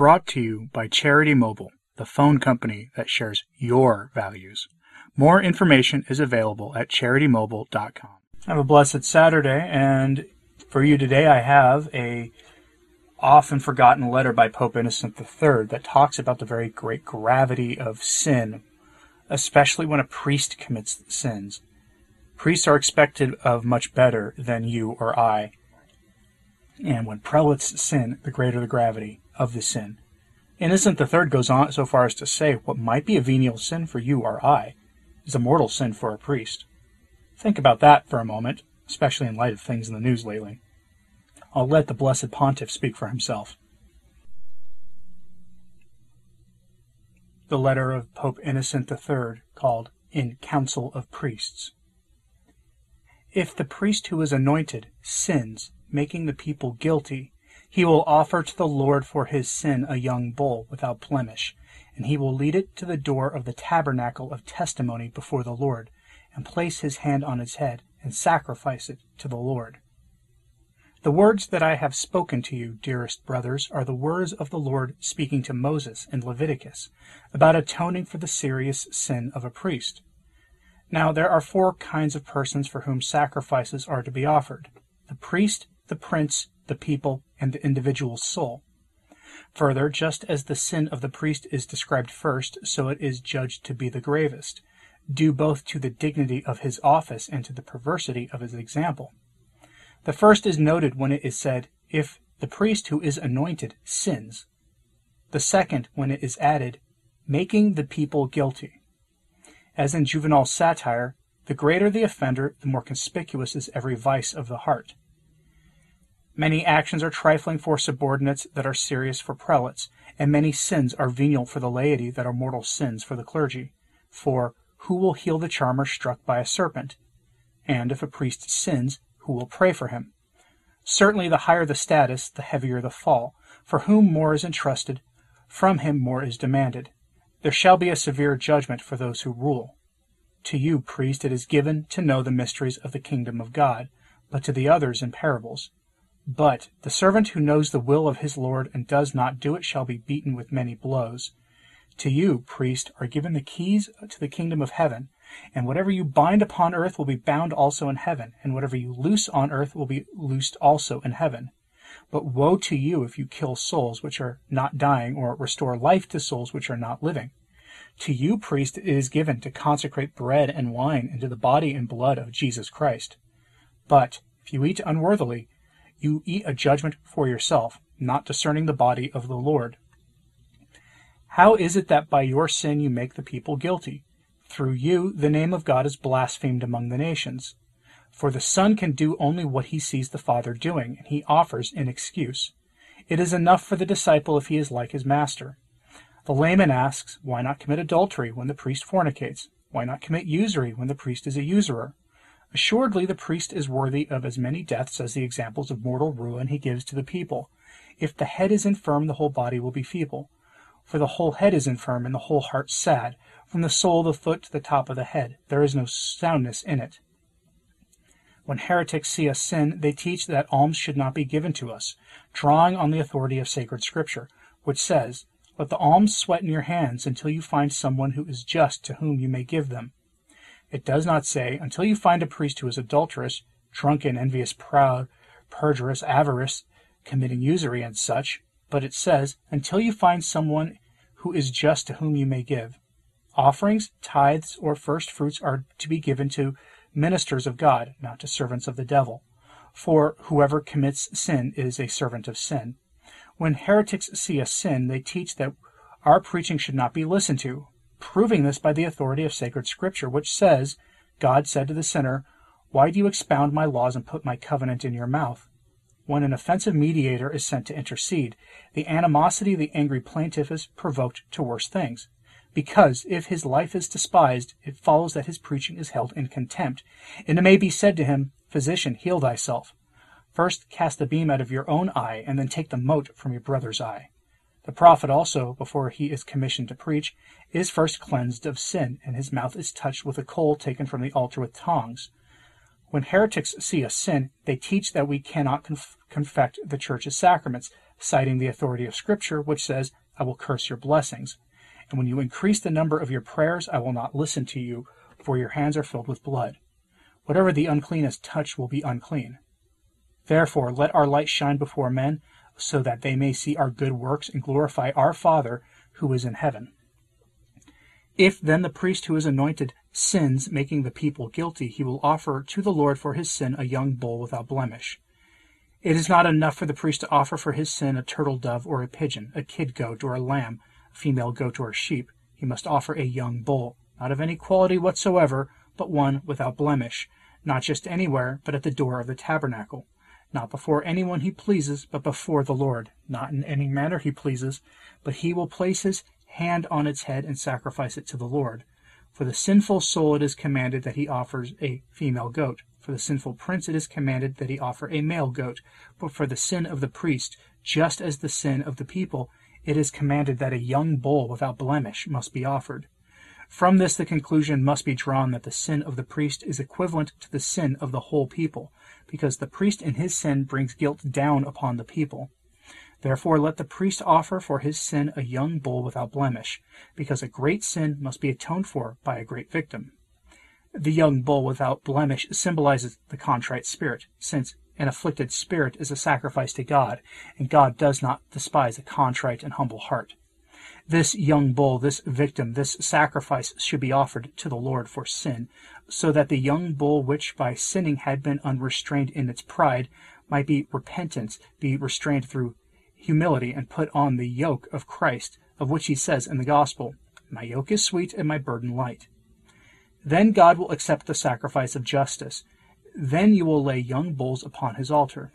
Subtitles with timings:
[0.00, 4.66] Brought to you by Charity Mobile, the phone company that shares your values.
[5.14, 8.16] More information is available at charitymobile.com.
[8.46, 10.24] Have a blessed Saturday, and
[10.70, 12.32] for you today, I have a
[13.18, 18.02] often forgotten letter by Pope Innocent III that talks about the very great gravity of
[18.02, 18.62] sin,
[19.28, 21.60] especially when a priest commits sins.
[22.38, 25.52] Priests are expected of much better than you or I.
[26.82, 29.98] And when prelates sin, the greater the gravity of the sin.
[30.58, 33.86] Innocent III goes on so far as to say what might be a venial sin
[33.86, 34.74] for you or I
[35.24, 36.66] is a mortal sin for a priest.
[37.38, 40.60] Think about that for a moment, especially in light of things in the news lately.
[41.54, 43.56] I'll let the Blessed Pontiff speak for himself.
[47.48, 51.72] The letter of Pope Innocent III, called In Council of Priests.
[53.32, 57.32] If the priest who is anointed sins, making the people guilty,
[57.70, 61.56] he will offer to the Lord for his sin a young bull without blemish,
[61.96, 65.54] and he will lead it to the door of the tabernacle of testimony before the
[65.54, 65.88] Lord,
[66.34, 69.78] and place his hand on its head, and sacrifice it to the Lord.
[71.02, 74.58] The words that I have spoken to you, dearest brothers, are the words of the
[74.58, 76.90] Lord speaking to Moses in Leviticus
[77.32, 80.02] about atoning for the serious sin of a priest.
[80.90, 84.68] Now there are four kinds of persons for whom sacrifices are to be offered
[85.08, 88.62] the priest, the prince, the people, and the individual soul.
[89.54, 93.64] Further, just as the sin of the priest is described first, so it is judged
[93.64, 94.62] to be the gravest,
[95.12, 99.12] due both to the dignity of his office and to the perversity of his example.
[100.04, 104.46] The first is noted when it is said, if the priest who is anointed sins.
[105.32, 106.78] The second when it is added,
[107.26, 108.80] making the people guilty.
[109.76, 114.46] As in Juvenal's satire, the greater the offender, the more conspicuous is every vice of
[114.46, 114.94] the heart.
[116.36, 121.08] Many actions are trifling for subordinates that are serious for prelates, and many sins are
[121.08, 123.72] venial for the laity that are mortal sins for the clergy.
[124.08, 124.54] For
[124.84, 126.96] who will heal the charmer struck by a serpent?
[127.66, 130.12] And if a priest sins, who will pray for him.
[130.84, 133.34] Certainly the higher the status, the heavier the fall.
[133.64, 135.00] For whom more is entrusted,
[135.46, 136.90] from him more is demanded.
[137.42, 139.76] There shall be a severe judgment for those who rule.
[140.44, 143.88] To you, priest, it is given to know the mysteries of the kingdom of God,
[144.30, 145.70] but to the others in parables.
[146.26, 149.64] But the servant who knows the will of his Lord and does not do it
[149.64, 151.32] shall be beaten with many blows.
[151.98, 155.08] To you, priest, are given the keys to the kingdom of heaven.
[155.54, 158.92] And whatever you bind upon earth will be bound also in heaven, and whatever you
[158.92, 161.50] loose on earth will be loosed also in heaven.
[162.10, 166.08] But woe to you if you kill souls which are not dying, or restore life
[166.08, 167.32] to souls which are not living.
[168.00, 171.86] To you, priest, it is given to consecrate bread and wine into the body and
[171.86, 173.18] blood of Jesus Christ.
[173.88, 175.48] But if you eat unworthily,
[176.00, 179.76] you eat a judgment for yourself, not discerning the body of the Lord.
[181.34, 184.04] How is it that by your sin you make the people guilty?
[184.48, 187.54] Through you, the name of God is blasphemed among the nations.
[188.10, 191.72] For the Son can do only what he sees the Father doing, and he offers
[191.74, 192.52] an excuse.
[193.08, 195.56] It is enough for the disciple if he is like his master.
[196.26, 199.48] The layman asks, Why not commit adultery when the priest fornicates?
[199.70, 201.94] Why not commit usury when the priest is a usurer?
[202.52, 206.48] Assuredly, the priest is worthy of as many deaths as the examples of mortal ruin
[206.48, 207.48] he gives to the people.
[207.98, 210.30] If the head is infirm, the whole body will be feeble.
[210.84, 213.14] For the whole head is infirm, and the whole heart sad.
[213.46, 215.84] From the sole of the foot to the top of the head, there is no
[215.84, 216.98] soundness in it.
[218.46, 221.94] When heretics see us sin, they teach that alms should not be given to us,
[222.32, 224.28] drawing on the authority of sacred Scripture,
[224.64, 225.24] which says,
[225.56, 228.94] Let the alms sweat in your hands until you find someone who is just to
[228.94, 229.92] whom you may give them.
[230.70, 233.42] It does not say, Until you find a priest who is adulterous,
[233.72, 235.08] drunken, envious, proud,
[235.50, 236.64] perjurous, avarice,
[237.04, 240.78] committing usury, and such, but it says, Until you find someone
[241.16, 242.78] who is just to whom you may give.
[243.34, 246.54] Offerings, tithes, or first fruits are to be given to
[246.94, 249.22] ministers of God, not to servants of the devil.
[249.72, 252.76] For whoever commits sin is a servant of sin.
[253.36, 255.54] When heretics see a sin, they teach that
[256.04, 257.68] our preaching should not be listened to,
[258.00, 260.76] proving this by the authority of sacred scripture, which says,
[261.18, 262.24] God said to the sinner,
[262.70, 265.48] Why do you expound my laws and put my covenant in your mouth?
[266.06, 268.34] When an offensive mediator is sent to intercede,
[268.74, 272.08] the animosity of the angry plaintiff is provoked to worse things.
[272.52, 276.82] Because if his life is despised, it follows that his preaching is held in contempt,
[277.28, 279.72] and it may be said to him, Physician, heal thyself.
[280.32, 283.30] First cast the beam out of your own eye, and then take the mote from
[283.30, 284.08] your brother's eye.
[284.64, 287.16] The prophet also, before he is commissioned to preach,
[287.50, 291.00] is first cleansed of sin, and his mouth is touched with a coal taken from
[291.00, 292.10] the altar with tongs.
[292.88, 297.70] When heretics see a sin, they teach that we cannot conf- confect the church's sacraments,
[297.98, 301.38] citing the authority of Scripture, which says, I will curse your blessings.
[301.88, 304.86] And when you increase the number of your prayers, I will not listen to you,
[305.18, 306.58] for your hands are filled with blood.
[307.24, 309.38] Whatever the unclean uncleanest touch will be unclean.
[310.26, 312.22] Therefore, let our light shine before men,
[312.62, 315.62] so that they may see our good works and glorify our Father
[315.94, 316.72] who is in heaven.
[318.16, 322.42] If then the priest who is anointed sins, making the people guilty, he will offer
[322.46, 325.00] to the Lord for his sin a young bull without blemish.
[325.82, 328.66] It is not enough for the priest to offer for his sin a turtle dove
[328.66, 330.60] or a pigeon, a kid goat or a lamb,
[330.92, 332.10] a female goat or a sheep.
[332.34, 335.48] He must offer a young bull, not of any quality whatsoever,
[335.78, 337.08] but one without blemish,
[337.44, 339.86] not just anywhere, but at the door of the tabernacle,
[340.32, 344.60] not before anyone he pleases, but before the Lord, not in any manner he pleases,
[345.02, 348.64] but he will place his hand on its head and sacrifice it to the Lord.
[349.12, 352.62] For the sinful soul it is commanded that he offers a female goat.
[352.78, 355.60] For the sinful prince it is commanded that he offer a male goat.
[355.98, 359.28] But for the sin of the priest, just as the sin of the people,
[359.64, 362.86] it is commanded that a young bull without blemish must be offered.
[363.50, 367.12] From this the conclusion must be drawn that the sin of the priest is equivalent
[367.18, 368.72] to the sin of the whole people,
[369.08, 372.30] because the priest in his sin brings guilt down upon the people.
[373.02, 376.62] Therefore let the priest offer for his sin a young bull without blemish,
[376.94, 379.92] because a great sin must be atoned for by a great victim.
[380.72, 385.96] The young bull without blemish symbolizes the contrite spirit, since an afflicted spirit is a
[385.96, 387.02] sacrifice to God,
[387.36, 390.14] and God does not despise a contrite and humble heart.
[390.90, 395.48] This young bull, this victim, this sacrifice should be offered to the Lord for sin,
[395.88, 399.88] so that the young bull which by sinning had been unrestrained in its pride
[400.28, 402.56] might be repentant, be restrained through
[402.96, 406.96] humility and put on the yoke of Christ, of which he says in the Gospel,
[407.30, 409.06] My yoke is sweet and my burden light.
[410.04, 412.42] Then God will accept the sacrifice of justice.
[412.96, 415.30] Then you will lay young bulls upon his altar.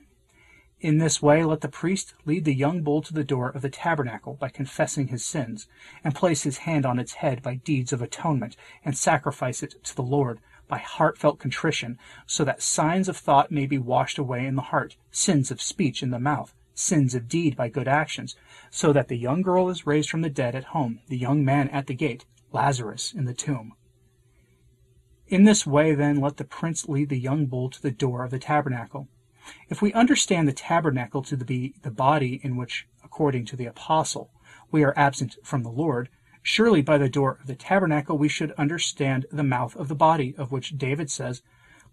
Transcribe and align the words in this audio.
In 0.85 0.99
this 0.99 1.19
way, 1.19 1.43
let 1.43 1.61
the 1.61 1.67
priest 1.67 2.13
lead 2.25 2.45
the 2.45 2.53
young 2.53 2.83
bull 2.83 3.01
to 3.01 3.11
the 3.11 3.23
door 3.23 3.49
of 3.49 3.63
the 3.63 3.71
tabernacle 3.71 4.35
by 4.35 4.49
confessing 4.49 5.07
his 5.07 5.25
sins, 5.25 5.67
and 6.03 6.13
place 6.13 6.43
his 6.43 6.59
hand 6.59 6.85
on 6.85 6.99
its 6.99 7.13
head 7.13 7.41
by 7.41 7.55
deeds 7.55 7.91
of 7.91 8.03
atonement, 8.03 8.55
and 8.83 8.95
sacrifice 8.95 9.63
it 9.63 9.83
to 9.83 9.95
the 9.95 10.03
Lord 10.03 10.41
by 10.67 10.77
heartfelt 10.77 11.39
contrition, 11.39 11.97
so 12.27 12.45
that 12.45 12.61
signs 12.61 13.09
of 13.09 13.17
thought 13.17 13.49
may 13.49 13.65
be 13.65 13.79
washed 13.79 14.19
away 14.19 14.45
in 14.45 14.53
the 14.53 14.61
heart, 14.61 14.95
sins 15.09 15.49
of 15.49 15.59
speech 15.59 16.03
in 16.03 16.11
the 16.11 16.19
mouth, 16.19 16.53
sins 16.75 17.15
of 17.15 17.27
deed 17.27 17.55
by 17.55 17.67
good 17.67 17.87
actions, 17.87 18.35
so 18.69 18.93
that 18.93 19.07
the 19.07 19.17
young 19.17 19.41
girl 19.41 19.69
is 19.69 19.87
raised 19.87 20.11
from 20.11 20.21
the 20.21 20.29
dead 20.29 20.53
at 20.53 20.65
home, 20.65 20.99
the 21.07 21.17
young 21.17 21.43
man 21.43 21.67
at 21.69 21.87
the 21.87 21.95
gate, 21.95 22.25
Lazarus 22.51 23.11
in 23.11 23.25
the 23.25 23.33
tomb. 23.33 23.73
In 25.27 25.45
this 25.45 25.65
way, 25.65 25.95
then, 25.95 26.21
let 26.21 26.37
the 26.37 26.43
prince 26.43 26.87
lead 26.87 27.09
the 27.09 27.17
young 27.17 27.47
bull 27.47 27.71
to 27.71 27.81
the 27.81 27.89
door 27.89 28.23
of 28.23 28.29
the 28.29 28.37
tabernacle. 28.37 29.07
If 29.69 29.81
we 29.81 29.94
understand 29.94 30.47
the 30.47 30.53
tabernacle 30.53 31.21
to 31.24 31.38
be 31.38 31.74
the 31.81 31.92
body 31.92 32.39
in 32.44 32.56
which, 32.56 32.88
according 33.03 33.45
to 33.45 33.56
the 33.56 33.65
apostle, 33.65 34.30
we 34.71 34.83
are 34.83 34.97
absent 34.97 35.38
from 35.44 35.63
the 35.63 35.69
Lord, 35.69 36.09
surely 36.42 36.81
by 36.81 36.97
the 36.97 37.09
door 37.09 37.38
of 37.42 37.47
the 37.47 37.56
tabernacle 37.56 38.18
we 38.18 38.27
should 38.27 38.51
understand 38.53 39.25
the 39.31 39.44
mouth 39.44 39.75
of 39.75 39.88
the 39.88 39.95
body, 39.95 40.36
of 40.38 40.51
which 40.51 40.77
David 40.77 41.09
says, 41.09 41.42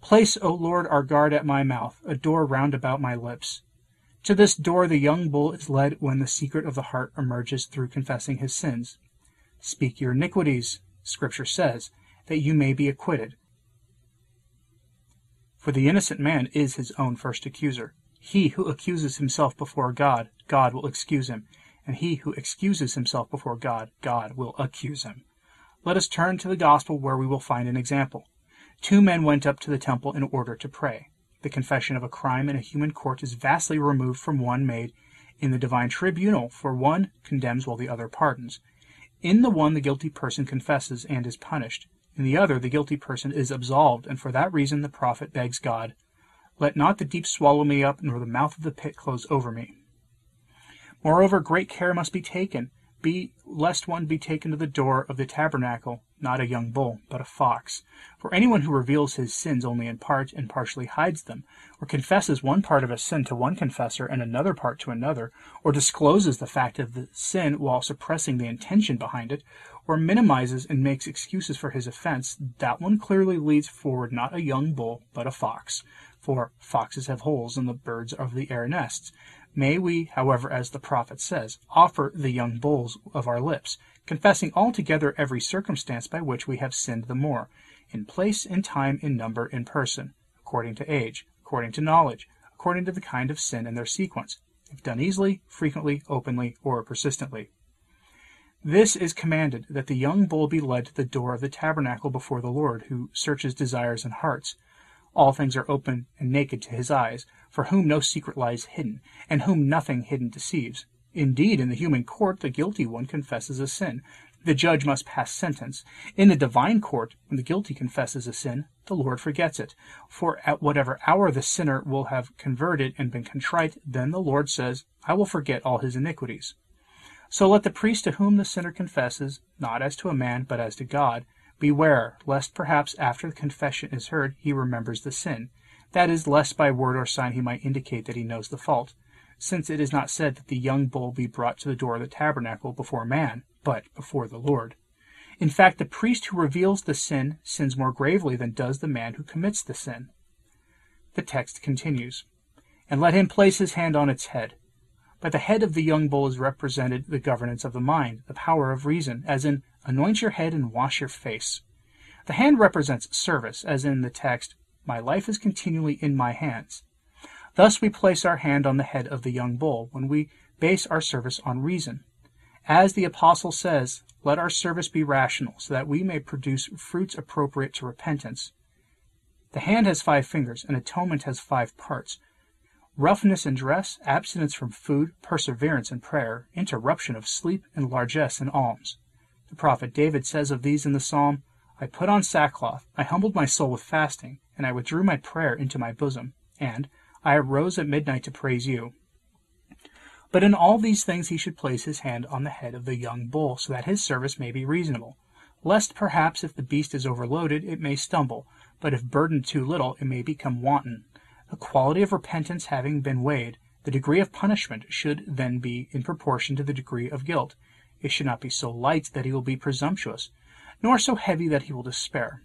Place, 0.00 0.36
O 0.42 0.52
Lord, 0.52 0.86
our 0.88 1.02
guard 1.02 1.32
at 1.32 1.46
my 1.46 1.62
mouth, 1.62 1.96
a 2.04 2.16
door 2.16 2.44
round 2.44 2.74
about 2.74 3.00
my 3.00 3.14
lips. 3.14 3.62
To 4.24 4.34
this 4.34 4.54
door 4.54 4.86
the 4.86 4.98
young 4.98 5.28
bull 5.30 5.52
is 5.52 5.70
led 5.70 5.96
when 6.00 6.18
the 6.18 6.26
secret 6.26 6.66
of 6.66 6.74
the 6.74 6.82
heart 6.82 7.12
emerges 7.16 7.66
through 7.66 7.88
confessing 7.88 8.38
his 8.38 8.54
sins. 8.54 8.98
Speak 9.60 10.00
your 10.00 10.12
iniquities, 10.12 10.80
Scripture 11.02 11.44
says, 11.44 11.90
that 12.26 12.40
you 12.40 12.54
may 12.54 12.72
be 12.72 12.88
acquitted. 12.88 13.36
For 15.62 15.70
the 15.70 15.88
innocent 15.88 16.18
man 16.18 16.48
is 16.54 16.74
his 16.74 16.90
own 16.98 17.14
first 17.14 17.46
accuser. 17.46 17.94
He 18.18 18.48
who 18.48 18.64
accuses 18.64 19.18
himself 19.18 19.56
before 19.56 19.92
God, 19.92 20.28
God 20.48 20.74
will 20.74 20.88
excuse 20.88 21.30
him, 21.30 21.46
and 21.86 21.94
he 21.94 22.16
who 22.16 22.32
excuses 22.32 22.94
himself 22.94 23.30
before 23.30 23.54
God, 23.54 23.92
God 24.00 24.36
will 24.36 24.56
accuse 24.58 25.04
him. 25.04 25.22
Let 25.84 25.96
us 25.96 26.08
turn 26.08 26.36
to 26.38 26.48
the 26.48 26.56
Gospel 26.56 26.98
where 26.98 27.16
we 27.16 27.28
will 27.28 27.38
find 27.38 27.68
an 27.68 27.76
example. 27.76 28.24
Two 28.80 29.00
men 29.00 29.22
went 29.22 29.46
up 29.46 29.60
to 29.60 29.70
the 29.70 29.78
temple 29.78 30.12
in 30.16 30.24
order 30.24 30.56
to 30.56 30.68
pray. 30.68 31.10
The 31.42 31.48
confession 31.48 31.94
of 31.94 32.02
a 32.02 32.08
crime 32.08 32.48
in 32.48 32.56
a 32.56 32.60
human 32.60 32.90
court 32.90 33.22
is 33.22 33.34
vastly 33.34 33.78
removed 33.78 34.18
from 34.18 34.40
one 34.40 34.66
made 34.66 34.92
in 35.38 35.52
the 35.52 35.58
divine 35.58 35.90
tribunal, 35.90 36.48
for 36.48 36.74
one 36.74 37.12
condemns 37.22 37.68
while 37.68 37.76
the 37.76 37.88
other 37.88 38.08
pardons. 38.08 38.58
In 39.20 39.42
the 39.42 39.50
one 39.50 39.74
the 39.74 39.80
guilty 39.80 40.10
person 40.10 40.44
confesses 40.44 41.04
and 41.04 41.24
is 41.24 41.36
punished. 41.36 41.86
In 42.16 42.24
the 42.24 42.36
other 42.36 42.58
the 42.58 42.68
guilty 42.68 42.96
person 42.96 43.32
is 43.32 43.50
absolved, 43.50 44.06
and 44.06 44.20
for 44.20 44.30
that 44.32 44.52
reason 44.52 44.82
the 44.82 44.88
prophet 44.88 45.32
begs 45.32 45.58
God, 45.58 45.94
Let 46.58 46.76
not 46.76 46.98
the 46.98 47.04
deep 47.04 47.26
swallow 47.26 47.64
me 47.64 47.82
up, 47.82 48.02
nor 48.02 48.18
the 48.18 48.26
mouth 48.26 48.56
of 48.56 48.64
the 48.64 48.70
pit 48.70 48.96
close 48.96 49.26
over 49.30 49.50
me. 49.50 49.78
Moreover, 51.02 51.40
great 51.40 51.68
care 51.68 51.94
must 51.94 52.12
be 52.12 52.22
taken, 52.22 52.70
be 53.00 53.32
lest 53.44 53.88
one 53.88 54.06
be 54.06 54.18
taken 54.18 54.50
to 54.50 54.56
the 54.56 54.66
door 54.66 55.06
of 55.08 55.16
the 55.16 55.26
tabernacle 55.26 56.02
not 56.22 56.40
a 56.40 56.46
young 56.46 56.70
bull, 56.70 57.00
but 57.08 57.20
a 57.20 57.24
fox. 57.24 57.82
For 58.16 58.32
anyone 58.32 58.62
who 58.62 58.72
reveals 58.72 59.16
his 59.16 59.34
sins 59.34 59.64
only 59.64 59.88
in 59.88 59.98
part 59.98 60.32
and 60.32 60.48
partially 60.48 60.86
hides 60.86 61.24
them, 61.24 61.44
or 61.80 61.86
confesses 61.86 62.42
one 62.42 62.62
part 62.62 62.84
of 62.84 62.90
a 62.90 62.96
sin 62.96 63.24
to 63.24 63.34
one 63.34 63.56
confessor 63.56 64.06
and 64.06 64.22
another 64.22 64.54
part 64.54 64.78
to 64.80 64.92
another, 64.92 65.32
or 65.64 65.72
discloses 65.72 66.38
the 66.38 66.46
fact 66.46 66.78
of 66.78 66.94
the 66.94 67.08
sin 67.12 67.58
while 67.58 67.82
suppressing 67.82 68.38
the 68.38 68.46
intention 68.46 68.96
behind 68.96 69.32
it, 69.32 69.42
or 69.86 69.96
minimizes 69.96 70.64
and 70.66 70.82
makes 70.82 71.06
excuses 71.06 71.56
for 71.56 71.70
his 71.70 71.86
offense, 71.86 72.36
that 72.58 72.80
one 72.80 72.98
clearly 72.98 73.38
leads 73.38 73.68
forward 73.68 74.12
not 74.12 74.34
a 74.34 74.42
young 74.42 74.72
bull, 74.72 75.02
but 75.12 75.26
a 75.26 75.30
fox. 75.30 75.82
For 76.20 76.52
foxes 76.58 77.08
have 77.08 77.22
holes, 77.22 77.56
and 77.56 77.68
the 77.68 77.74
birds 77.74 78.12
of 78.12 78.34
the 78.34 78.50
air 78.50 78.68
nests. 78.68 79.10
May 79.54 79.76
we, 79.76 80.04
however, 80.04 80.50
as 80.50 80.70
the 80.70 80.78
prophet 80.78 81.20
says, 81.20 81.58
offer 81.68 82.10
the 82.14 82.30
young 82.30 82.58
bulls 82.58 82.96
of 83.12 83.26
our 83.26 83.40
lips, 83.40 83.76
confessing 84.06 84.52
altogether 84.54 85.14
every 85.18 85.40
circumstance 85.40 86.06
by 86.06 86.22
which 86.22 86.46
we 86.46 86.56
have 86.58 86.74
sinned 86.74 87.04
the 87.04 87.14
more, 87.14 87.50
in 87.90 88.06
place, 88.06 88.46
in 88.46 88.62
time, 88.62 88.98
in 89.02 89.16
number, 89.16 89.46
in 89.46 89.64
person, 89.64 90.14
according 90.38 90.76
to 90.76 90.90
age, 90.90 91.26
according 91.42 91.72
to 91.72 91.80
knowledge, 91.80 92.28
according 92.54 92.84
to 92.84 92.92
the 92.92 93.00
kind 93.00 93.30
of 93.30 93.40
sin 93.40 93.66
and 93.66 93.76
their 93.76 93.84
sequence, 93.84 94.38
if 94.70 94.82
done 94.82 95.00
easily, 95.00 95.42
frequently, 95.46 96.02
openly, 96.08 96.56
or 96.62 96.82
persistently. 96.82 97.50
This 98.64 98.94
is 98.94 99.12
commanded, 99.12 99.66
that 99.68 99.88
the 99.88 99.96
young 99.96 100.26
bull 100.26 100.46
be 100.46 100.60
led 100.60 100.86
to 100.86 100.94
the 100.94 101.04
door 101.04 101.34
of 101.34 101.40
the 101.40 101.48
tabernacle 101.48 102.10
before 102.10 102.40
the 102.40 102.52
Lord, 102.52 102.84
who 102.88 103.10
searches 103.12 103.54
desires 103.54 104.04
and 104.04 104.14
hearts. 104.14 104.54
All 105.14 105.32
things 105.32 105.56
are 105.56 105.68
open 105.68 106.06
and 106.20 106.30
naked 106.30 106.62
to 106.62 106.70
his 106.70 106.88
eyes, 106.88 107.26
for 107.50 107.64
whom 107.64 107.88
no 107.88 107.98
secret 107.98 108.36
lies 108.36 108.66
hidden, 108.66 109.00
and 109.28 109.42
whom 109.42 109.68
nothing 109.68 110.02
hidden 110.02 110.28
deceives. 110.28 110.86
Indeed, 111.12 111.58
in 111.58 111.70
the 111.70 111.74
human 111.74 112.04
court, 112.04 112.38
the 112.38 112.50
guilty 112.50 112.86
one 112.86 113.06
confesses 113.06 113.58
a 113.58 113.66
sin. 113.66 114.00
The 114.44 114.54
judge 114.54 114.86
must 114.86 115.06
pass 115.06 115.32
sentence. 115.32 115.84
In 116.16 116.28
the 116.28 116.36
divine 116.36 116.80
court, 116.80 117.16
when 117.26 117.38
the 117.38 117.42
guilty 117.42 117.74
confesses 117.74 118.28
a 118.28 118.32
sin, 118.32 118.66
the 118.86 118.94
Lord 118.94 119.20
forgets 119.20 119.58
it. 119.58 119.74
For 120.08 120.38
at 120.46 120.62
whatever 120.62 121.00
hour 121.08 121.32
the 121.32 121.42
sinner 121.42 121.82
will 121.84 122.04
have 122.04 122.36
converted 122.36 122.94
and 122.96 123.10
been 123.10 123.24
contrite, 123.24 123.78
then 123.84 124.12
the 124.12 124.20
Lord 124.20 124.48
says, 124.48 124.84
I 125.04 125.14
will 125.14 125.26
forget 125.26 125.66
all 125.66 125.78
his 125.78 125.96
iniquities. 125.96 126.54
So 127.32 127.48
let 127.48 127.62
the 127.62 127.70
priest 127.70 128.04
to 128.04 128.10
whom 128.10 128.36
the 128.36 128.44
sinner 128.44 128.72
confesses, 128.72 129.40
not 129.58 129.80
as 129.80 129.96
to 129.96 130.10
a 130.10 130.14
man, 130.14 130.42
but 130.42 130.60
as 130.60 130.76
to 130.76 130.84
God, 130.84 131.24
Beware, 131.58 132.18
lest 132.26 132.52
perhaps 132.52 132.94
after 132.98 133.30
the 133.30 133.34
confession 133.34 133.88
is 133.90 134.08
heard 134.08 134.36
he 134.36 134.52
remembers 134.52 135.00
the 135.00 135.12
sin. 135.12 135.48
That 135.92 136.10
is, 136.10 136.26
lest 136.26 136.58
by 136.58 136.70
word 136.70 136.94
or 136.94 137.06
sign 137.06 137.32
he 137.32 137.40
might 137.40 137.64
indicate 137.64 138.04
that 138.04 138.16
he 138.16 138.22
knows 138.22 138.48
the 138.48 138.58
fault, 138.58 138.92
since 139.38 139.70
it 139.70 139.80
is 139.80 139.94
not 139.94 140.10
said 140.10 140.36
that 140.36 140.48
the 140.48 140.58
young 140.58 140.88
bull 140.88 141.10
be 141.10 141.26
brought 141.26 141.56
to 141.60 141.70
the 141.70 141.74
door 141.74 141.94
of 141.94 142.02
the 142.02 142.06
tabernacle 142.06 142.74
before 142.74 143.06
man, 143.06 143.44
but 143.64 143.84
before 143.94 144.28
the 144.28 144.36
Lord. 144.36 144.74
In 145.38 145.48
fact, 145.48 145.78
the 145.78 145.86
priest 145.86 146.26
who 146.26 146.36
reveals 146.36 146.82
the 146.82 146.92
sin 146.92 147.38
sins 147.42 147.78
more 147.78 147.92
gravely 147.92 148.36
than 148.36 148.52
does 148.52 148.80
the 148.80 148.88
man 148.88 149.14
who 149.14 149.22
commits 149.22 149.62
the 149.62 149.72
sin. 149.72 150.10
The 151.14 151.22
text 151.22 151.62
continues, 151.62 152.26
And 152.90 153.00
let 153.00 153.14
him 153.14 153.26
place 153.26 153.56
his 153.56 153.72
hand 153.72 153.96
on 153.96 154.10
its 154.10 154.26
head. 154.26 154.52
By 155.22 155.28
the 155.28 155.38
head 155.38 155.62
of 155.62 155.74
the 155.74 155.84
young 155.84 156.08
bull 156.08 156.26
is 156.26 156.40
represented 156.40 157.06
the 157.06 157.20
governance 157.20 157.64
of 157.64 157.72
the 157.72 157.80
mind, 157.80 158.22
the 158.26 158.34
power 158.34 158.72
of 158.72 158.84
reason, 158.84 159.22
as 159.24 159.44
in 159.44 159.62
Anoint 159.84 160.20
your 160.20 160.32
head 160.32 160.52
and 160.52 160.72
wash 160.72 161.00
your 161.00 161.08
face. 161.08 161.62
The 162.26 162.32
hand 162.32 162.58
represents 162.58 163.16
service, 163.16 163.64
as 163.64 163.84
in 163.84 164.00
the 164.00 164.10
text, 164.10 164.56
My 164.84 164.98
life 164.98 165.28
is 165.28 165.38
continually 165.38 165.94
in 166.00 166.16
my 166.16 166.32
hands. 166.32 166.82
Thus 167.54 167.80
we 167.80 167.88
place 167.88 168.24
our 168.24 168.38
hand 168.38 168.66
on 168.66 168.78
the 168.78 168.84
head 168.84 169.06
of 169.06 169.22
the 169.22 169.30
young 169.30 169.56
bull 169.56 169.88
when 169.92 170.08
we 170.08 170.28
base 170.58 170.88
our 170.88 171.00
service 171.00 171.40
on 171.44 171.62
reason. 171.62 172.02
As 172.66 172.94
the 172.94 173.04
apostle 173.04 173.52
says, 173.52 174.02
let 174.24 174.40
our 174.40 174.50
service 174.50 174.88
be 174.88 175.04
rational, 175.04 175.54
so 175.58 175.72
that 175.74 175.88
we 175.88 176.02
may 176.02 176.18
produce 176.18 176.66
fruits 176.76 177.16
appropriate 177.16 177.74
to 177.74 177.86
repentance. 177.86 178.52
The 179.52 179.60
hand 179.60 179.86
has 179.86 180.02
five 180.02 180.26
fingers, 180.26 180.64
and 180.66 180.76
atonement 180.76 181.24
has 181.24 181.38
five 181.38 181.76
parts. 181.76 182.18
Roughness 183.02 183.46
in 183.46 183.54
dress, 183.54 183.98
abstinence 184.06 184.54
from 184.54 184.70
food, 184.70 185.10
perseverance 185.22 185.90
in 185.90 185.98
prayer, 185.98 186.46
interruption 186.54 187.16
of 187.16 187.26
sleep, 187.26 187.64
and 187.74 187.90
largesse 187.90 188.40
in 188.40 188.48
alms. 188.50 188.96
The 189.50 189.56
prophet 189.56 189.92
David 189.92 190.24
says 190.24 190.52
of 190.52 190.62
these 190.62 190.86
in 190.86 190.92
the 190.92 191.00
psalm, 191.00 191.42
I 191.80 191.86
put 191.86 192.08
on 192.08 192.22
sackcloth, 192.22 192.86
I 192.96 193.02
humbled 193.02 193.34
my 193.34 193.44
soul 193.44 193.72
with 193.72 193.82
fasting, 193.82 194.38
and 194.56 194.64
I 194.64 194.70
withdrew 194.70 195.02
my 195.02 195.16
prayer 195.16 195.52
into 195.52 195.80
my 195.80 195.90
bosom, 195.90 196.34
and 196.60 196.88
I 197.24 197.34
arose 197.34 197.76
at 197.76 197.88
midnight 197.88 198.22
to 198.22 198.30
praise 198.30 198.68
you. 198.68 198.92
But 200.30 200.44
in 200.44 200.54
all 200.54 200.78
these 200.78 201.02
things 201.02 201.28
he 201.28 201.36
should 201.36 201.56
place 201.56 201.82
his 201.82 202.06
hand 202.06 202.24
on 202.26 202.44
the 202.44 202.50
head 202.50 202.72
of 202.72 202.84
the 202.84 202.94
young 202.94 203.26
bull, 203.26 203.56
so 203.56 203.72
that 203.72 203.86
his 203.86 204.04
service 204.04 204.38
may 204.38 204.52
be 204.52 204.64
reasonable. 204.64 205.16
Lest 205.64 205.96
perhaps 205.96 206.44
if 206.44 206.54
the 206.54 206.62
beast 206.62 206.94
is 206.94 207.04
overloaded, 207.04 207.64
it 207.64 207.80
may 207.80 207.96
stumble, 207.96 208.46
but 208.78 208.94
if 208.94 209.02
burdened 209.02 209.44
too 209.44 209.66
little, 209.66 209.96
it 210.00 210.04
may 210.04 210.22
become 210.22 210.62
wanton. 210.62 211.04
The 211.52 211.58
quality 211.58 212.00
of 212.00 212.14
repentance 212.14 212.64
having 212.72 213.02
been 213.02 213.22
weighed, 213.22 213.58
the 213.84 213.90
degree 213.90 214.20
of 214.20 214.32
punishment 214.32 214.86
should 214.88 215.22
then 215.26 215.58
be 215.58 215.90
in 215.90 216.02
proportion 216.02 216.56
to 216.56 216.62
the 216.62 216.72
degree 216.72 217.10
of 217.10 217.26
guilt. 217.26 217.56
It 218.00 218.10
should 218.10 218.24
not 218.24 218.40
be 218.40 218.48
so 218.48 218.70
light 218.70 219.10
that 219.12 219.26
he 219.26 219.32
will 219.32 219.42
be 219.42 219.56
presumptuous, 219.56 220.30
nor 220.82 220.98
so 220.98 221.14
heavy 221.14 221.48
that 221.48 221.64
he 221.64 221.74
will 221.74 221.82
despair. 221.82 222.42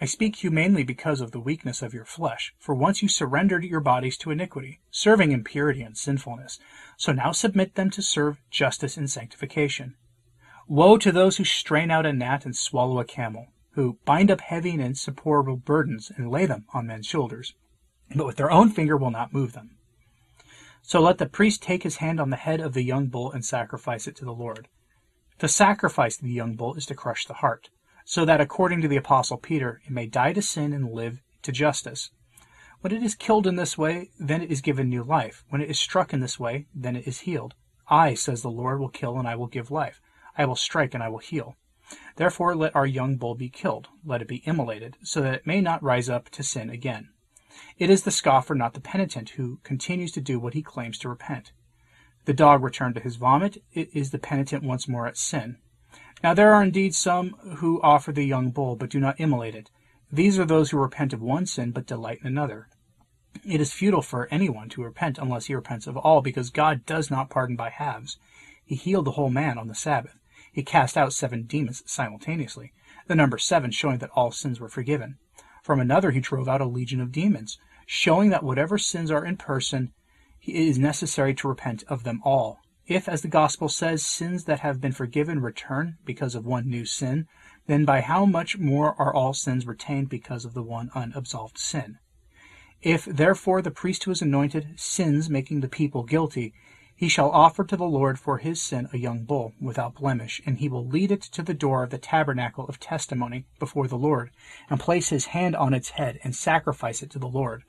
I 0.00 0.06
speak 0.06 0.34
humanely 0.34 0.82
because 0.82 1.20
of 1.20 1.30
the 1.30 1.38
weakness 1.38 1.80
of 1.80 1.94
your 1.94 2.04
flesh, 2.04 2.52
for 2.58 2.74
once 2.74 3.02
you 3.02 3.08
surrendered 3.08 3.62
your 3.62 3.78
bodies 3.78 4.18
to 4.18 4.32
iniquity, 4.32 4.80
serving 4.90 5.30
impurity 5.30 5.82
and 5.82 5.96
sinfulness, 5.96 6.58
so 6.96 7.12
now 7.12 7.30
submit 7.30 7.76
them 7.76 7.88
to 7.90 8.02
serve 8.02 8.40
justice 8.50 8.96
and 8.96 9.08
sanctification. 9.08 9.94
Woe 10.66 10.98
to 10.98 11.12
those 11.12 11.36
who 11.36 11.44
strain 11.44 11.92
out 11.92 12.04
a 12.04 12.12
gnat 12.12 12.44
and 12.44 12.56
swallow 12.56 12.98
a 12.98 13.04
camel, 13.04 13.52
who 13.74 14.00
bind 14.04 14.28
up 14.28 14.40
heavy 14.40 14.70
and 14.70 14.82
insupportable 14.82 15.56
burdens 15.56 16.10
and 16.16 16.28
lay 16.28 16.46
them 16.46 16.66
on 16.74 16.88
men's 16.88 17.06
shoulders, 17.06 17.54
but 18.14 18.26
with 18.26 18.36
their 18.36 18.50
own 18.50 18.70
finger 18.70 18.96
will 18.96 19.10
not 19.10 19.32
move 19.32 19.52
them. 19.52 19.76
So 20.82 21.00
let 21.00 21.18
the 21.18 21.26
priest 21.26 21.62
take 21.62 21.82
his 21.82 21.96
hand 21.96 22.18
on 22.18 22.30
the 22.30 22.36
head 22.36 22.60
of 22.60 22.72
the 22.72 22.82
young 22.82 23.08
bull 23.08 23.30
and 23.30 23.44
sacrifice 23.44 24.06
it 24.06 24.16
to 24.16 24.24
the 24.24 24.32
Lord. 24.32 24.68
To 25.40 25.48
sacrifice 25.48 26.16
the 26.16 26.30
young 26.30 26.54
bull 26.54 26.74
is 26.74 26.86
to 26.86 26.94
crush 26.94 27.26
the 27.26 27.34
heart, 27.34 27.68
so 28.04 28.24
that 28.24 28.40
according 28.40 28.80
to 28.80 28.88
the 28.88 28.96
Apostle 28.96 29.36
Peter, 29.36 29.82
it 29.84 29.90
may 29.90 30.06
die 30.06 30.32
to 30.32 30.42
sin 30.42 30.72
and 30.72 30.90
live 30.90 31.20
to 31.42 31.52
justice. 31.52 32.10
When 32.80 32.92
it 32.92 33.02
is 33.02 33.14
killed 33.14 33.46
in 33.46 33.56
this 33.56 33.76
way, 33.76 34.10
then 34.18 34.40
it 34.40 34.50
is 34.50 34.60
given 34.60 34.88
new 34.88 35.02
life. 35.02 35.44
When 35.50 35.60
it 35.60 35.68
is 35.68 35.78
struck 35.78 36.12
in 36.12 36.20
this 36.20 36.40
way, 36.40 36.66
then 36.74 36.96
it 36.96 37.06
is 37.06 37.20
healed. 37.20 37.54
I, 37.88 38.14
says 38.14 38.42
the 38.42 38.50
Lord, 38.50 38.80
will 38.80 38.88
kill 38.88 39.18
and 39.18 39.28
I 39.28 39.34
will 39.34 39.46
give 39.46 39.70
life. 39.70 40.00
I 40.36 40.44
will 40.44 40.56
strike 40.56 40.94
and 40.94 41.02
I 41.02 41.08
will 41.08 41.18
heal. 41.18 41.56
Therefore 42.16 42.54
let 42.54 42.76
our 42.76 42.86
young 42.86 43.16
bull 43.16 43.34
be 43.34 43.48
killed, 43.48 43.88
let 44.04 44.22
it 44.22 44.28
be 44.28 44.42
immolated, 44.46 44.96
so 45.02 45.20
that 45.22 45.34
it 45.34 45.46
may 45.46 45.60
not 45.60 45.82
rise 45.82 46.08
up 46.08 46.28
to 46.30 46.42
sin 46.42 46.70
again. 46.70 47.10
It 47.78 47.90
is 47.90 48.02
the 48.02 48.10
scoffer, 48.10 48.54
not 48.54 48.74
the 48.74 48.80
penitent, 48.80 49.30
who 49.30 49.58
continues 49.62 50.12
to 50.12 50.20
do 50.20 50.38
what 50.38 50.54
he 50.54 50.62
claims 50.62 50.98
to 50.98 51.08
repent. 51.08 51.52
The 52.24 52.34
dog 52.34 52.62
returned 52.62 52.94
to 52.96 53.00
his 53.00 53.16
vomit. 53.16 53.62
It 53.72 53.88
is 53.94 54.10
the 54.10 54.18
penitent 54.18 54.62
once 54.62 54.86
more 54.86 55.06
at 55.06 55.16
sin. 55.16 55.56
Now 56.22 56.34
there 56.34 56.52
are 56.52 56.62
indeed 56.62 56.94
some 56.94 57.30
who 57.56 57.80
offer 57.82 58.12
the 58.12 58.24
young 58.24 58.50
bull, 58.50 58.76
but 58.76 58.90
do 58.90 59.00
not 59.00 59.18
immolate 59.20 59.54
it. 59.54 59.70
These 60.10 60.38
are 60.38 60.44
those 60.44 60.70
who 60.70 60.78
repent 60.78 61.12
of 61.12 61.22
one 61.22 61.46
sin, 61.46 61.70
but 61.70 61.86
delight 61.86 62.18
in 62.20 62.26
another. 62.26 62.68
It 63.44 63.60
is 63.60 63.72
futile 63.72 64.02
for 64.02 64.26
anyone 64.30 64.68
to 64.70 64.82
repent 64.82 65.18
unless 65.18 65.46
he 65.46 65.54
repents 65.54 65.86
of 65.86 65.96
all, 65.96 66.20
because 66.20 66.50
God 66.50 66.84
does 66.86 67.10
not 67.10 67.30
pardon 67.30 67.56
by 67.56 67.70
halves. 67.70 68.18
He 68.64 68.74
healed 68.74 69.04
the 69.04 69.12
whole 69.12 69.30
man 69.30 69.58
on 69.58 69.68
the 69.68 69.74
Sabbath. 69.74 70.18
He 70.52 70.62
cast 70.62 70.96
out 70.96 71.12
seven 71.12 71.44
demons 71.44 71.82
simultaneously, 71.86 72.72
the 73.06 73.14
number 73.14 73.38
seven 73.38 73.70
showing 73.70 73.98
that 73.98 74.10
all 74.14 74.32
sins 74.32 74.60
were 74.60 74.68
forgiven. 74.68 75.18
From 75.68 75.80
another 75.80 76.12
he 76.12 76.20
drove 76.20 76.48
out 76.48 76.62
a 76.62 76.64
legion 76.64 76.98
of 76.98 77.12
demons, 77.12 77.58
showing 77.84 78.30
that 78.30 78.42
whatever 78.42 78.78
sins 78.78 79.10
are 79.10 79.22
in 79.22 79.36
person, 79.36 79.92
it 80.42 80.54
is 80.54 80.78
necessary 80.78 81.34
to 81.34 81.46
repent 81.46 81.84
of 81.88 82.04
them 82.04 82.22
all. 82.24 82.60
If, 82.86 83.06
as 83.06 83.20
the 83.20 83.28
gospel 83.28 83.68
says, 83.68 84.02
sins 84.02 84.44
that 84.44 84.60
have 84.60 84.80
been 84.80 84.92
forgiven 84.92 85.40
return 85.40 85.98
because 86.06 86.34
of 86.34 86.46
one 86.46 86.70
new 86.70 86.86
sin, 86.86 87.26
then 87.66 87.84
by 87.84 88.00
how 88.00 88.24
much 88.24 88.56
more 88.56 88.98
are 88.98 89.14
all 89.14 89.34
sins 89.34 89.66
retained 89.66 90.08
because 90.08 90.46
of 90.46 90.54
the 90.54 90.62
one 90.62 90.90
unabsolved 90.94 91.58
sin? 91.58 91.98
If, 92.80 93.04
therefore, 93.04 93.60
the 93.60 93.70
priest 93.70 94.04
who 94.04 94.10
is 94.10 94.22
anointed 94.22 94.80
sins, 94.80 95.28
making 95.28 95.60
the 95.60 95.68
people 95.68 96.02
guilty, 96.02 96.54
he 96.98 97.08
shall 97.08 97.30
offer 97.30 97.62
to 97.62 97.76
the 97.76 97.86
Lord 97.86 98.18
for 98.18 98.38
his 98.38 98.60
sin 98.60 98.88
a 98.92 98.98
young 98.98 99.22
bull, 99.22 99.54
without 99.60 99.94
blemish, 99.94 100.42
and 100.44 100.58
he 100.58 100.68
will 100.68 100.84
lead 100.84 101.12
it 101.12 101.22
to 101.22 101.44
the 101.44 101.54
door 101.54 101.84
of 101.84 101.90
the 101.90 101.96
tabernacle 101.96 102.66
of 102.66 102.80
testimony 102.80 103.46
before 103.60 103.86
the 103.86 103.96
Lord, 103.96 104.32
and 104.68 104.80
place 104.80 105.10
his 105.10 105.26
hand 105.26 105.54
on 105.54 105.74
its 105.74 105.90
head, 105.90 106.18
and 106.24 106.34
sacrifice 106.34 107.00
it 107.00 107.08
to 107.10 107.20
the 107.20 107.28
Lord. 107.28 107.62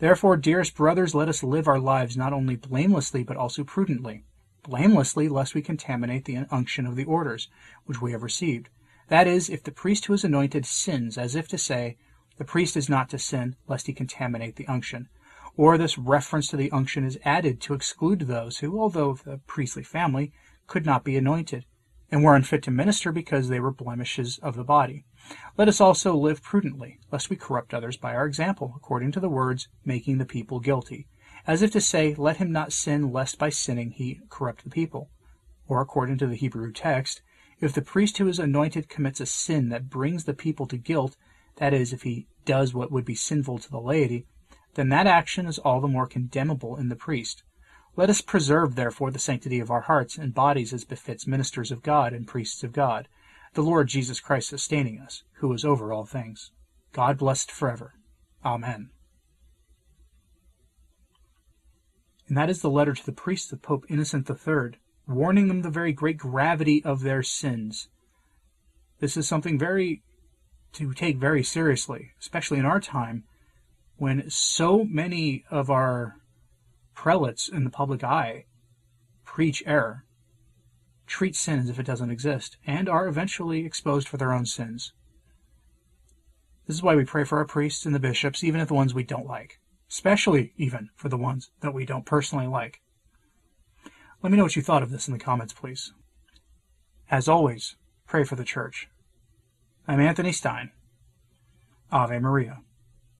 Therefore, 0.00 0.36
dearest 0.36 0.74
brothers, 0.74 1.14
let 1.14 1.28
us 1.28 1.44
live 1.44 1.68
our 1.68 1.78
lives 1.78 2.16
not 2.16 2.32
only 2.32 2.56
blamelessly, 2.56 3.22
but 3.22 3.36
also 3.36 3.62
prudently. 3.62 4.24
Blamelessly, 4.64 5.28
lest 5.28 5.54
we 5.54 5.62
contaminate 5.62 6.24
the 6.24 6.38
unction 6.50 6.86
of 6.86 6.96
the 6.96 7.04
orders, 7.04 7.48
which 7.84 8.02
we 8.02 8.10
have 8.10 8.24
received. 8.24 8.68
That 9.06 9.28
is, 9.28 9.48
if 9.48 9.62
the 9.62 9.70
priest 9.70 10.06
who 10.06 10.12
is 10.14 10.24
anointed 10.24 10.66
sins, 10.66 11.16
as 11.16 11.36
if 11.36 11.46
to 11.50 11.56
say, 11.56 11.98
the 12.36 12.44
priest 12.44 12.76
is 12.76 12.88
not 12.88 13.10
to 13.10 13.18
sin, 13.20 13.54
lest 13.68 13.86
he 13.86 13.92
contaminate 13.92 14.56
the 14.56 14.66
unction 14.66 15.08
or 15.56 15.76
this 15.76 15.98
reference 15.98 16.48
to 16.48 16.56
the 16.56 16.70
unction 16.70 17.04
is 17.04 17.18
added 17.24 17.60
to 17.60 17.74
exclude 17.74 18.20
those 18.20 18.58
who, 18.58 18.80
although 18.80 19.10
of 19.10 19.24
the 19.24 19.38
priestly 19.46 19.82
family, 19.82 20.32
could 20.66 20.86
not 20.86 21.04
be 21.04 21.16
anointed, 21.16 21.64
and 22.10 22.22
were 22.22 22.34
unfit 22.34 22.62
to 22.62 22.70
minister 22.70 23.12
because 23.12 23.48
they 23.48 23.60
were 23.60 23.72
blemishes 23.72 24.38
of 24.38 24.56
the 24.56 24.64
body. 24.64 25.04
Let 25.56 25.68
us 25.68 25.80
also 25.80 26.16
live 26.16 26.42
prudently, 26.42 26.98
lest 27.12 27.30
we 27.30 27.36
corrupt 27.36 27.74
others 27.74 27.96
by 27.96 28.14
our 28.14 28.26
example, 28.26 28.74
according 28.76 29.12
to 29.12 29.20
the 29.20 29.28
words, 29.28 29.68
making 29.84 30.18
the 30.18 30.24
people 30.24 30.60
guilty, 30.60 31.06
as 31.46 31.62
if 31.62 31.70
to 31.72 31.80
say, 31.80 32.14
Let 32.14 32.38
him 32.38 32.52
not 32.52 32.72
sin, 32.72 33.12
lest 33.12 33.38
by 33.38 33.50
sinning 33.50 33.90
he 33.90 34.20
corrupt 34.28 34.64
the 34.64 34.70
people. 34.70 35.10
Or 35.68 35.80
according 35.80 36.18
to 36.18 36.26
the 36.26 36.36
Hebrew 36.36 36.72
text, 36.72 37.22
if 37.60 37.72
the 37.74 37.82
priest 37.82 38.18
who 38.18 38.26
is 38.26 38.38
anointed 38.38 38.88
commits 38.88 39.20
a 39.20 39.26
sin 39.26 39.68
that 39.68 39.90
brings 39.90 40.24
the 40.24 40.34
people 40.34 40.66
to 40.66 40.78
guilt, 40.78 41.16
that 41.56 41.74
is, 41.74 41.92
if 41.92 42.02
he 42.02 42.26
does 42.44 42.72
what 42.72 42.90
would 42.90 43.04
be 43.04 43.14
sinful 43.14 43.58
to 43.58 43.70
the 43.70 43.80
laity, 43.80 44.26
then 44.74 44.88
that 44.90 45.06
action 45.06 45.46
is 45.46 45.58
all 45.58 45.80
the 45.80 45.88
more 45.88 46.06
condemnable 46.06 46.76
in 46.76 46.88
the 46.88 46.96
priest. 46.96 47.42
Let 47.96 48.10
us 48.10 48.20
preserve, 48.20 48.76
therefore, 48.76 49.10
the 49.10 49.18
sanctity 49.18 49.58
of 49.58 49.70
our 49.70 49.82
hearts 49.82 50.16
and 50.16 50.34
bodies 50.34 50.72
as 50.72 50.84
befits 50.84 51.26
ministers 51.26 51.72
of 51.72 51.82
God 51.82 52.12
and 52.12 52.26
priests 52.26 52.62
of 52.62 52.72
God, 52.72 53.08
the 53.54 53.62
Lord 53.62 53.88
Jesus 53.88 54.20
Christ 54.20 54.48
sustaining 54.48 55.00
us, 55.00 55.24
who 55.34 55.52
is 55.52 55.64
over 55.64 55.92
all 55.92 56.04
things. 56.04 56.52
God 56.92 57.18
blessed 57.18 57.50
forever. 57.50 57.94
Amen. 58.44 58.90
And 62.28 62.36
that 62.36 62.48
is 62.48 62.62
the 62.62 62.70
letter 62.70 62.94
to 62.94 63.04
the 63.04 63.12
priests 63.12 63.50
of 63.50 63.60
Pope 63.60 63.84
Innocent 63.88 64.30
III, 64.30 64.78
warning 65.08 65.48
them 65.48 65.62
the 65.62 65.70
very 65.70 65.92
great 65.92 66.16
gravity 66.16 66.82
of 66.84 67.02
their 67.02 67.24
sins. 67.24 67.88
This 69.00 69.16
is 69.16 69.26
something 69.26 69.58
very 69.58 70.02
to 70.74 70.94
take 70.94 71.16
very 71.16 71.42
seriously, 71.42 72.12
especially 72.20 72.58
in 72.58 72.64
our 72.64 72.78
time, 72.78 73.24
when 74.00 74.30
so 74.30 74.82
many 74.82 75.44
of 75.50 75.68
our 75.68 76.16
prelates 76.94 77.50
in 77.50 77.64
the 77.64 77.70
public 77.70 78.02
eye 78.02 78.46
preach 79.26 79.62
error, 79.66 80.06
treat 81.06 81.36
sin 81.36 81.58
as 81.58 81.68
if 81.68 81.78
it 81.78 81.84
doesn't 81.84 82.10
exist, 82.10 82.56
and 82.66 82.88
are 82.88 83.06
eventually 83.06 83.66
exposed 83.66 84.08
for 84.08 84.16
their 84.16 84.32
own 84.32 84.46
sins. 84.46 84.94
This 86.66 86.76
is 86.76 86.82
why 86.82 86.96
we 86.96 87.04
pray 87.04 87.24
for 87.24 87.36
our 87.36 87.44
priests 87.44 87.84
and 87.84 87.94
the 87.94 88.00
bishops, 88.00 88.42
even 88.42 88.62
if 88.62 88.68
the 88.68 88.74
ones 88.74 88.94
we 88.94 89.04
don't 89.04 89.26
like, 89.26 89.60
especially 89.90 90.54
even 90.56 90.88
for 90.94 91.10
the 91.10 91.18
ones 91.18 91.50
that 91.60 91.74
we 91.74 91.84
don't 91.84 92.06
personally 92.06 92.46
like. 92.46 92.80
Let 94.22 94.32
me 94.32 94.38
know 94.38 94.44
what 94.44 94.56
you 94.56 94.62
thought 94.62 94.82
of 94.82 94.90
this 94.90 95.08
in 95.08 95.12
the 95.12 95.20
comments, 95.20 95.52
please. 95.52 95.92
As 97.10 97.28
always, 97.28 97.76
pray 98.06 98.24
for 98.24 98.34
the 98.34 98.44
church. 98.44 98.88
I'm 99.86 100.00
Anthony 100.00 100.32
Stine. 100.32 100.70
Ave 101.92 102.18
Maria. 102.18 102.62